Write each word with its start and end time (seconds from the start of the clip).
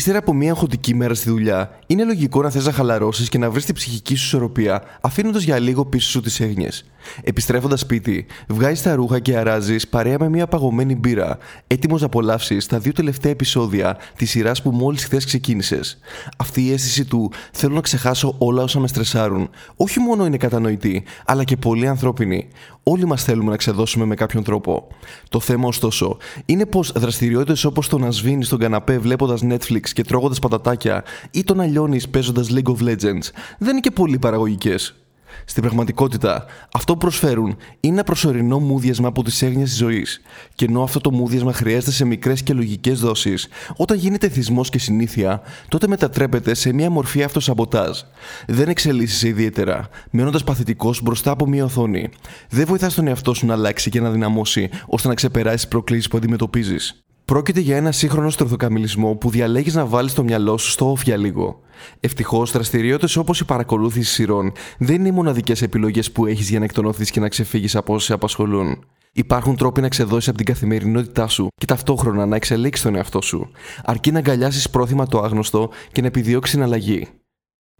Ύστερα 0.00 0.18
από 0.18 0.34
μια 0.34 0.50
αγχωτική 0.50 0.94
μέρα 0.94 1.14
στη 1.14 1.30
δουλειά, 1.30 1.78
είναι 1.86 2.04
λογικό 2.04 2.42
να 2.42 2.50
θες 2.50 2.64
να 2.66 2.72
χαλαρώσεις 2.72 3.28
και 3.28 3.38
να 3.38 3.50
βρεις 3.50 3.64
την 3.64 3.74
ψυχική 3.74 4.14
σου 4.14 4.24
ισορροπία, 4.24 4.82
αφήνοντας 5.00 5.42
για 5.42 5.58
λίγο 5.58 5.84
πίσω 5.84 6.10
σου 6.10 6.20
τις 6.20 6.40
έγνοιες. 6.40 6.84
Επιστρέφοντας 7.22 7.80
σπίτι, 7.80 8.26
βγάζεις 8.48 8.82
τα 8.82 8.94
ρούχα 8.94 9.18
και 9.18 9.36
αράζεις 9.36 9.88
παρέα 9.88 10.16
με 10.20 10.28
μια 10.28 10.46
παγωμένη 10.46 10.96
μπύρα, 10.96 11.38
έτοιμος 11.66 12.00
να 12.00 12.06
απολαύσεις 12.06 12.66
τα 12.66 12.78
δύο 12.78 12.92
τελευταία 12.92 13.32
επεισόδια 13.32 13.96
της 14.16 14.30
σειράς 14.30 14.62
που 14.62 14.70
μόλις 14.70 15.04
χθες 15.04 15.24
ξεκίνησες. 15.24 15.98
Αυτή 16.36 16.66
η 16.66 16.72
αίσθηση 16.72 17.04
του 17.04 17.30
θέλω 17.52 17.74
να 17.74 17.80
ξεχάσω 17.80 18.34
όλα 18.38 18.62
όσα 18.62 18.80
με 18.80 18.88
στρεσάρουν, 18.88 19.50
όχι 19.76 20.00
μόνο 20.00 20.26
είναι 20.26 20.36
κατανοητή, 20.36 21.04
αλλά 21.24 21.44
και 21.44 21.56
πολύ 21.56 21.88
ανθρώπινη. 21.88 22.48
Όλοι 22.82 23.06
μας 23.06 23.24
θέλουμε 23.24 23.50
να 23.50 23.56
ξεδώσουμε 23.56 24.04
με 24.04 24.14
κάποιον 24.14 24.42
τρόπο. 24.42 24.86
Το 25.28 25.40
θέμα, 25.40 25.68
ωστόσο, 25.68 26.16
είναι 26.46 26.66
πως 26.66 26.92
δραστηριότητες 26.92 27.64
όπως 27.64 27.88
το 27.88 27.98
να 27.98 28.10
σβήνεις 28.10 28.46
στον 28.46 28.58
καναπέ 28.58 28.98
βλέποντας 28.98 29.40
Netflix 29.44 29.89
και 29.92 30.02
τρώγοντας 30.02 30.38
πατατάκια 30.38 31.04
ή 31.30 31.44
το 31.44 31.54
να 31.54 31.66
λιώνει 31.66 32.00
παίζοντας 32.10 32.48
League 32.50 32.72
of 32.72 32.82
Legends 32.82 33.28
δεν 33.58 33.70
είναι 33.70 33.80
και 33.80 33.90
πολύ 33.90 34.18
παραγωγικές. 34.18 34.94
Στην 35.44 35.62
πραγματικότητα, 35.62 36.44
αυτό 36.72 36.92
που 36.92 36.98
προσφέρουν 36.98 37.56
είναι 37.80 37.94
ένα 37.94 38.04
προσωρινό 38.04 38.58
μούδιασμα 38.58 39.08
από 39.08 39.22
τις 39.22 39.42
έγνοιες 39.42 39.68
της 39.68 39.78
ζωής. 39.78 40.20
Και 40.54 40.64
ενώ 40.64 40.82
αυτό 40.82 41.00
το 41.00 41.12
μούδιασμα 41.12 41.52
χρειάζεται 41.52 41.90
σε 41.90 42.04
μικρές 42.04 42.42
και 42.42 42.52
λογικές 42.52 43.00
δόσεις, 43.00 43.48
όταν 43.76 43.98
γίνεται 43.98 44.28
θυσμός 44.28 44.68
και 44.68 44.78
συνήθεια, 44.78 45.42
τότε 45.68 45.86
μετατρέπεται 45.86 46.54
σε 46.54 46.72
μια 46.72 46.90
μορφή 46.90 47.22
αυτοσαμποτάζ. 47.22 47.98
Δεν 48.46 48.68
εξελίσσεσαι 48.68 49.28
ιδιαίτερα, 49.28 49.88
μένοντα 50.10 50.38
παθητικό 50.44 50.94
μπροστά 51.02 51.30
από 51.30 51.46
μια 51.46 51.64
οθόνη. 51.64 52.08
Δεν 52.50 52.66
βοηθάς 52.66 52.94
τον 52.94 53.06
εαυτό 53.06 53.34
σου 53.34 53.46
να 53.46 53.52
αλλάξει 53.52 53.90
και 53.90 54.00
να 54.00 54.10
δυναμώσει 54.10 54.68
ώστε 54.86 55.08
να 55.08 55.14
ξεπεράσεις 55.14 55.62
τι 55.62 55.68
προκλήσεις 55.68 56.08
που 56.08 56.16
αντιμετωπίζεις. 56.16 57.04
Πρόκειται 57.30 57.60
για 57.60 57.76
ένα 57.76 57.92
σύγχρονο 57.92 58.30
στροφοκαμιλισμό 58.30 59.14
που 59.14 59.30
διαλέγεις 59.30 59.74
να 59.74 59.86
βάλεις 59.86 60.14
το 60.14 60.22
μυαλό 60.22 60.58
σου 60.58 60.70
στο 60.70 60.90
όφια 60.90 61.16
λίγο. 61.16 61.60
Ευτυχώς, 62.00 62.50
δραστηριότητες 62.50 63.16
όπως 63.16 63.40
η 63.40 63.44
παρακολούθηση 63.44 64.12
σειρών 64.12 64.52
δεν 64.78 64.94
είναι 64.94 65.08
οι 65.08 65.10
μοναδικές 65.10 65.62
επιλογές 65.62 66.12
που 66.12 66.26
έχεις 66.26 66.50
για 66.50 66.58
να 66.58 66.64
εκτονωθείς 66.64 67.10
και 67.10 67.20
να 67.20 67.28
ξεφύγεις 67.28 67.76
από 67.76 67.94
όσε 67.94 68.06
σε 68.06 68.12
απασχολούν. 68.12 68.84
Υπάρχουν 69.12 69.56
τρόποι 69.56 69.80
να 69.80 69.88
ξεδώσεις 69.88 70.28
από 70.28 70.36
την 70.36 70.46
καθημερινότητά 70.46 71.26
σου 71.28 71.48
και 71.54 71.66
ταυτόχρονα 71.66 72.26
να 72.26 72.36
εξελίξεις 72.36 72.84
τον 72.84 72.94
εαυτό 72.94 73.20
σου, 73.20 73.50
αρκεί 73.84 74.10
να 74.10 74.18
αγκαλιάσεις 74.18 74.70
πρόθυμα 74.70 75.06
το 75.06 75.18
άγνωστο 75.18 75.70
και 75.92 76.00
να 76.00 76.06
επιδιώξεις 76.06 76.54
την 76.54 76.62
αλλαγή. 76.62 77.08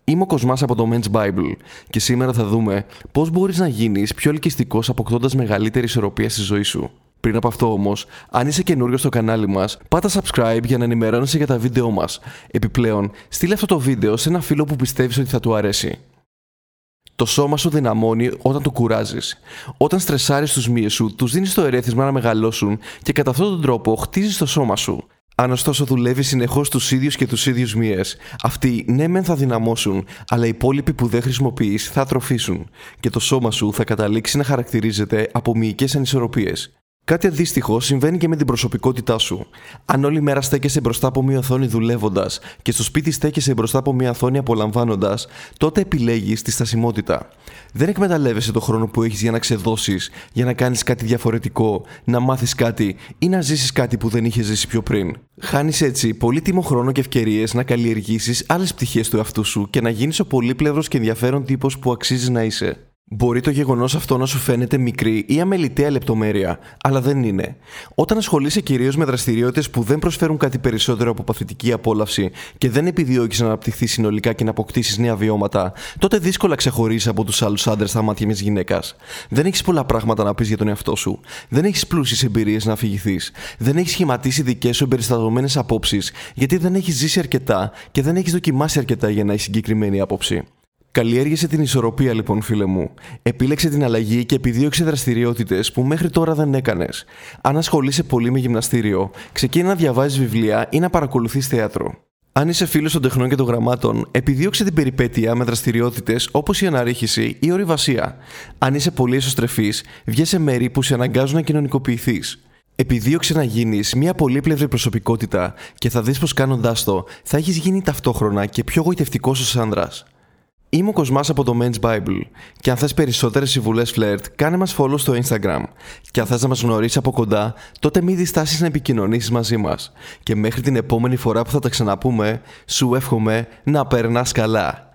Είμαι 0.05 0.23
ο 0.23 0.27
Κοσμάς 0.27 0.63
από 0.63 0.75
το 0.75 0.89
Men's 0.93 1.11
Bible 1.13 1.53
και 1.91 2.01
σήμερα 2.01 2.33
θα 2.33 2.45
δούμε 2.45 2.85
πώς 3.13 3.31
μπορείς 3.31 3.59
να 3.59 3.69
γίνεις 3.69 4.15
πιο 4.15 4.31
ελκυστικός 4.31 4.89
αποκτώντας 4.89 5.35
μεγαλύτερη 5.35 5.85
ισορροπία 5.85 6.29
στη 6.31 6.41
ζωή 6.41 6.63
σου. 6.63 6.91
Πριν 7.21 7.37
από 7.37 7.49
αυτό 7.49 7.73
όμως, 7.73 8.07
αν 8.31 8.47
είσαι 8.49 8.63
καινούριος 8.63 9.01
στο 9.01 9.09
κανάλι 9.09 9.49
μας, 9.49 9.79
πάτα 9.89 10.09
subscribe 10.09 10.65
για 10.65 10.79
να 10.79 10.85
ενημερώνεσαι 10.85 11.37
για 11.37 11.47
τα 11.47 11.59
βίντεό 11.59 11.91
μας. 11.91 12.21
Επιπλέον, 12.51 13.11
στείλε 13.29 13.55
αυτό 13.55 13.67
το 13.67 13.79
βίντεο 13.79 14.17
σε 14.17 14.29
ένα 14.29 14.41
φίλο 14.41 14.65
που 14.65 14.77
πιστεύεις 14.77 15.19
ότι 15.19 15.29
θα 15.29 15.41
του 15.41 15.55
αρέσει. 15.55 15.99
Το 17.17 17.27
σώμα 17.27 17.57
σου 17.57 17.71
δυναμώνει 17.71 18.31
όταν 18.43 18.63
το 18.63 18.71
κουράζεις. 18.71 19.39
Όταν 19.77 20.01
στρεσάρεις 20.01 20.53
τους 20.53 20.69
μύες 20.69 20.93
σου, 20.93 21.15
τους 21.15 21.33
δίνεις 21.33 21.55
το 21.55 21.63
ερέθισμα 21.63 22.05
να 22.05 22.13
μεγαλώσουν 22.13 22.79
και 23.03 23.13
κατά 23.13 23.31
αυτόν 23.31 23.51
τον 23.51 23.63
τρόπο 23.63 23.97
χτίζεις 23.97 24.39
το 24.39 24.47
σώμα 24.47 24.77
σου. 24.77 25.07
Αν 25.35 25.51
ωστόσο 25.51 25.85
δουλεύεις 25.85 26.29
συνεχώς 26.29 26.71
τους 26.71 26.93
ίδιους 26.93 27.17
και 27.17 27.27
τους 27.27 27.47
ίδιους 27.47 27.75
μύες, 27.75 28.17
αυτοί 28.43 28.85
ναι 28.89 29.09
μεν 29.09 29.25
θα 29.25 29.35
δυναμώσουν, 29.35 30.07
αλλά 30.29 30.47
οι 30.47 30.49
υπόλοιποι 30.49 30.93
που 30.93 31.07
δεν 31.07 31.23
χρησιμοποιείς 31.23 31.89
θα 31.91 32.01
ατροφήσουν 32.01 32.71
και 33.01 33.11
το 33.11 33.21
σώμα 33.21 33.51
σου 33.51 33.73
θα 33.73 33.85
καταλήξει 33.85 34.37
να 34.37 34.45
χαρακτηρίζεται 34.45 35.29
από 35.33 35.57
μυϊκές 35.57 35.97
ανισορροπίες. 35.97 36.80
Κάτι 37.11 37.27
αντίστοιχο 37.27 37.81
συμβαίνει 37.81 38.19
και 38.19 38.29
με 38.29 38.37
την 38.37 38.47
προσωπικότητά 38.47 39.19
σου. 39.19 39.47
Αν 39.85 40.05
όλη 40.05 40.21
μέρα 40.21 40.41
στέκεσαι 40.41 40.81
μπροστά 40.81 41.07
από 41.07 41.23
μια 41.23 41.39
οθόνη 41.39 41.67
δουλεύοντας 41.67 42.41
και 42.63 42.73
στο 42.73 42.83
σπίτι 42.83 43.11
στέκεσαι 43.11 43.55
μπροστά 43.55 43.79
από 43.79 43.93
μια 43.93 44.11
οθόνη 44.11 44.39
απολαμβάνοντας, 44.39 45.27
τότε 45.59 45.81
επιλέγεις 45.81 46.43
τη 46.43 46.51
στασιμότητα. 46.51 47.29
Δεν 47.73 47.89
εκμεταλλεύεσαι 47.89 48.53
το 48.53 48.61
χρόνο 48.61 48.87
που 48.87 49.03
έχεις 49.03 49.21
για 49.21 49.31
να 49.31 49.39
ξεδώσεις, 49.39 50.11
για 50.33 50.45
να 50.45 50.53
κάνεις 50.53 50.83
κάτι 50.83 51.05
διαφορετικό, 51.05 51.85
να 52.05 52.21
μάθεις 52.21 52.55
κάτι 52.55 52.97
ή 53.19 53.29
να 53.29 53.41
ζήσεις 53.41 53.73
κάτι 53.73 53.97
που 53.97 54.09
δεν 54.09 54.25
είχες 54.25 54.47
ζήσει 54.47 54.69
πιο 54.69 54.83
πριν. 54.83 55.17
Χάνεις 55.41 55.81
έτσι 55.81 56.15
πολύτιμο 56.15 56.61
χρόνο 56.61 56.93
και 56.93 57.01
ευκαιρίες 57.01 57.55
να 57.55 57.63
καλλιεργήσεις 57.63 58.45
άλλες 58.49 58.75
πτυχές 58.75 59.09
του 59.09 59.17
εαυτού 59.17 59.45
σου 59.45 59.67
και 59.71 59.81
να 59.81 59.91
γίνεις 59.91 60.21
ο 60.21 60.27
πολύπλευρος 60.27 60.89
και 60.89 60.97
ενδιαφέρον 60.97 61.45
τύπος 61.45 61.79
που 61.79 61.93
αξίζει 61.93 62.31
να 62.31 62.45
είσαι. 62.45 62.90
Μπορεί 63.13 63.41
το 63.41 63.51
γεγονός 63.51 63.95
αυτό 63.95 64.17
να 64.17 64.27
σου 64.27 64.39
φαίνεται 64.39 64.79
μικρή 64.79 65.25
ή 65.29 65.41
αμεληταία 65.41 65.91
λεπτομέρεια, 65.91 66.59
αλλά 66.83 67.01
δεν 67.01 67.23
είναι. 67.23 67.57
Όταν 67.95 68.19
ασχολείσαι 68.19 68.61
κυρίως 68.61 68.97
με 68.97 69.05
δραστηριότητες 69.05 69.71
που 69.71 69.83
δεν 69.83 69.99
προσφέρουν 69.99 70.37
κάτι 70.37 70.59
περισσότερο 70.59 71.11
από 71.11 71.23
παθητική 71.23 71.73
απόλαυση 71.73 72.31
και 72.59 72.71
δεν 72.71 72.87
επιδιώκεις 72.87 73.41
να 73.41 73.47
αναπτυχθείς 73.47 73.93
συνολικά 73.93 74.33
και 74.33 74.45
να 74.45 74.51
αποκτήσεις 74.51 74.99
νέα 74.99 75.17
βιώματα, 75.17 75.73
τότε 75.99 76.19
δύσκολα 76.19 76.55
ξεχωρίζεις 76.55 77.09
από 77.09 77.25
τους 77.25 77.43
άλλους 77.43 77.67
άντρες 77.67 77.91
στα 77.91 78.03
μάτια 78.03 78.27
μιας 78.27 78.41
γυναίκας. 78.41 78.97
Δεν 79.29 79.47
έχεις 79.47 79.63
πολλά 79.63 79.85
πράγματα 79.85 80.25
να 80.25 80.35
πεις 80.35 80.49
για 80.49 80.57
τον 80.57 80.69
εαυτό 80.69 80.97
σου. 80.97 81.21
Δεν 81.49 81.65
έχεις 81.65 81.87
πλούσιες 81.87 82.23
εμπειρίες 82.23 82.65
να 82.65 82.73
αφηγηθείς. 82.73 83.33
Δεν 83.59 83.77
έχεις 83.77 83.93
σχηματίσει 83.93 84.43
δικές 84.43 84.77
σου 84.77 84.85
εμπεριστατωμένες 84.85 85.57
απόψεις, 85.57 86.13
γιατί 86.35 86.57
δεν 86.57 86.75
έχεις 86.75 86.97
ζήσει 86.97 87.19
αρκετά 87.19 87.73
και 87.91 88.03
δεν 88.03 88.17
έχεις 88.17 88.33
δοκιμάσει 88.33 88.79
αρκετά 88.79 89.11
για 89.11 89.25
να 89.25 89.33
έχεις 89.33 89.45
συγκεκριμένη 89.45 90.01
άποψη. 90.01 90.45
Καλλιέργησε 90.93 91.49
την 91.49 91.61
ισορροπία 91.61 92.15
λοιπόν, 92.15 92.43
φίλε 92.43 92.65
μου. 92.65 92.91
Επίλεξε 93.23 93.69
την 93.69 93.85
αλλαγή 93.85 94.25
και 94.25 94.35
επιδίωξε 94.35 94.85
δραστηριότητες 94.85 95.73
που 95.73 95.83
μέχρι 95.83 96.11
τώρα 96.11 96.35
δεν 96.35 96.55
έκανες. 96.55 97.05
Αν 97.41 97.57
ασχολείσαι 97.57 98.03
πολύ 98.03 98.31
με 98.31 98.39
γυμναστήριο, 98.39 99.11
ξεκίνα 99.33 99.69
να 99.69 99.75
διαβάζεις 99.75 100.19
βιβλία 100.19 100.67
ή 100.71 100.79
να 100.79 100.91
παρακολουθείς 100.91 101.47
θέατρο. 101.47 101.95
Αν 102.33 102.49
είσαι 102.49 102.67
φίλος 102.67 102.93
των 102.93 103.03
τεχνών 103.03 103.29
και 103.29 103.35
των 103.35 103.47
γραμμάτων, 103.47 104.09
επιδίωξε 104.11 104.65
την 104.65 104.75
περιπέτεια 104.75 105.35
με 105.35 105.45
δραστηριότητες 105.45 106.29
όπως 106.33 106.61
η 106.61 106.67
αναρρίχηση 106.67 107.23
ή 107.23 107.39
η 107.41 107.53
ορειβασία. 107.53 108.17
Αν 108.59 108.75
είσαι 108.75 108.91
πολύ 108.91 109.17
εσωστρεφής, 109.17 109.85
βγες 110.05 110.29
σε 110.29 110.39
μέρη 110.39 110.71
που 110.71 110.83
σε 110.83 110.95
αναγκάζουν 110.95 111.37
να 111.37 111.43
κοινωνικοποιηθείς. 111.43 112.45
Επιδίωξε 112.75 113.35
να 113.35 113.43
γίνεις 113.43 113.95
μια 113.95 114.15
πολύπλευρη 114.15 114.69
προσωπικότητα 114.69 115.55
και 115.75 115.91
θα 115.91 116.03
δεις 116.03 116.19
πως 116.19 116.33
κάνοντά 116.33 116.75
το 116.85 117.05
θα 117.25 117.37
έχεις 117.37 117.57
γίνει 117.57 117.83
ταυτόχρονα 117.83 118.47
και 118.47 118.65
πιο 118.65 118.83
γοητευτικός 118.83 119.41
ως 119.41 119.57
άνδρας. 119.57 120.05
Είμαι 120.73 120.89
ο 120.89 120.93
Κοσμάς 120.93 121.31
από 121.31 121.45
το 121.45 121.59
Men's 121.63 121.81
Bible 121.81 122.21
και 122.61 122.71
αν 122.71 122.77
θες 122.77 122.95
περισσότερες 122.95 123.51
συμβουλές 123.51 123.91
φλερτ, 123.91 124.25
κάνε 124.37 124.57
μας 124.57 124.75
follow 124.79 124.99
στο 124.99 125.13
Instagram 125.13 125.63
και 126.11 126.21
αν 126.21 126.27
θες 126.27 126.43
να 126.43 126.49
μας 126.49 126.63
γνωρίσεις 126.63 126.97
από 126.97 127.11
κοντά, 127.11 127.55
τότε 127.79 128.03
μην 128.03 128.17
διστάσεις 128.17 128.61
να 128.61 128.67
επικοινωνήσεις 128.67 129.31
μαζί 129.31 129.57
μας. 129.57 129.93
Και 130.23 130.35
μέχρι 130.35 130.61
την 130.61 130.77
επόμενη 130.77 131.17
φορά 131.17 131.43
που 131.43 131.51
θα 131.51 131.59
τα 131.59 131.69
ξαναπούμε, 131.69 132.41
σου 132.67 132.95
εύχομαι 132.95 133.47
να 133.65 133.87
περνάς 133.87 134.33
καλά. 134.33 134.90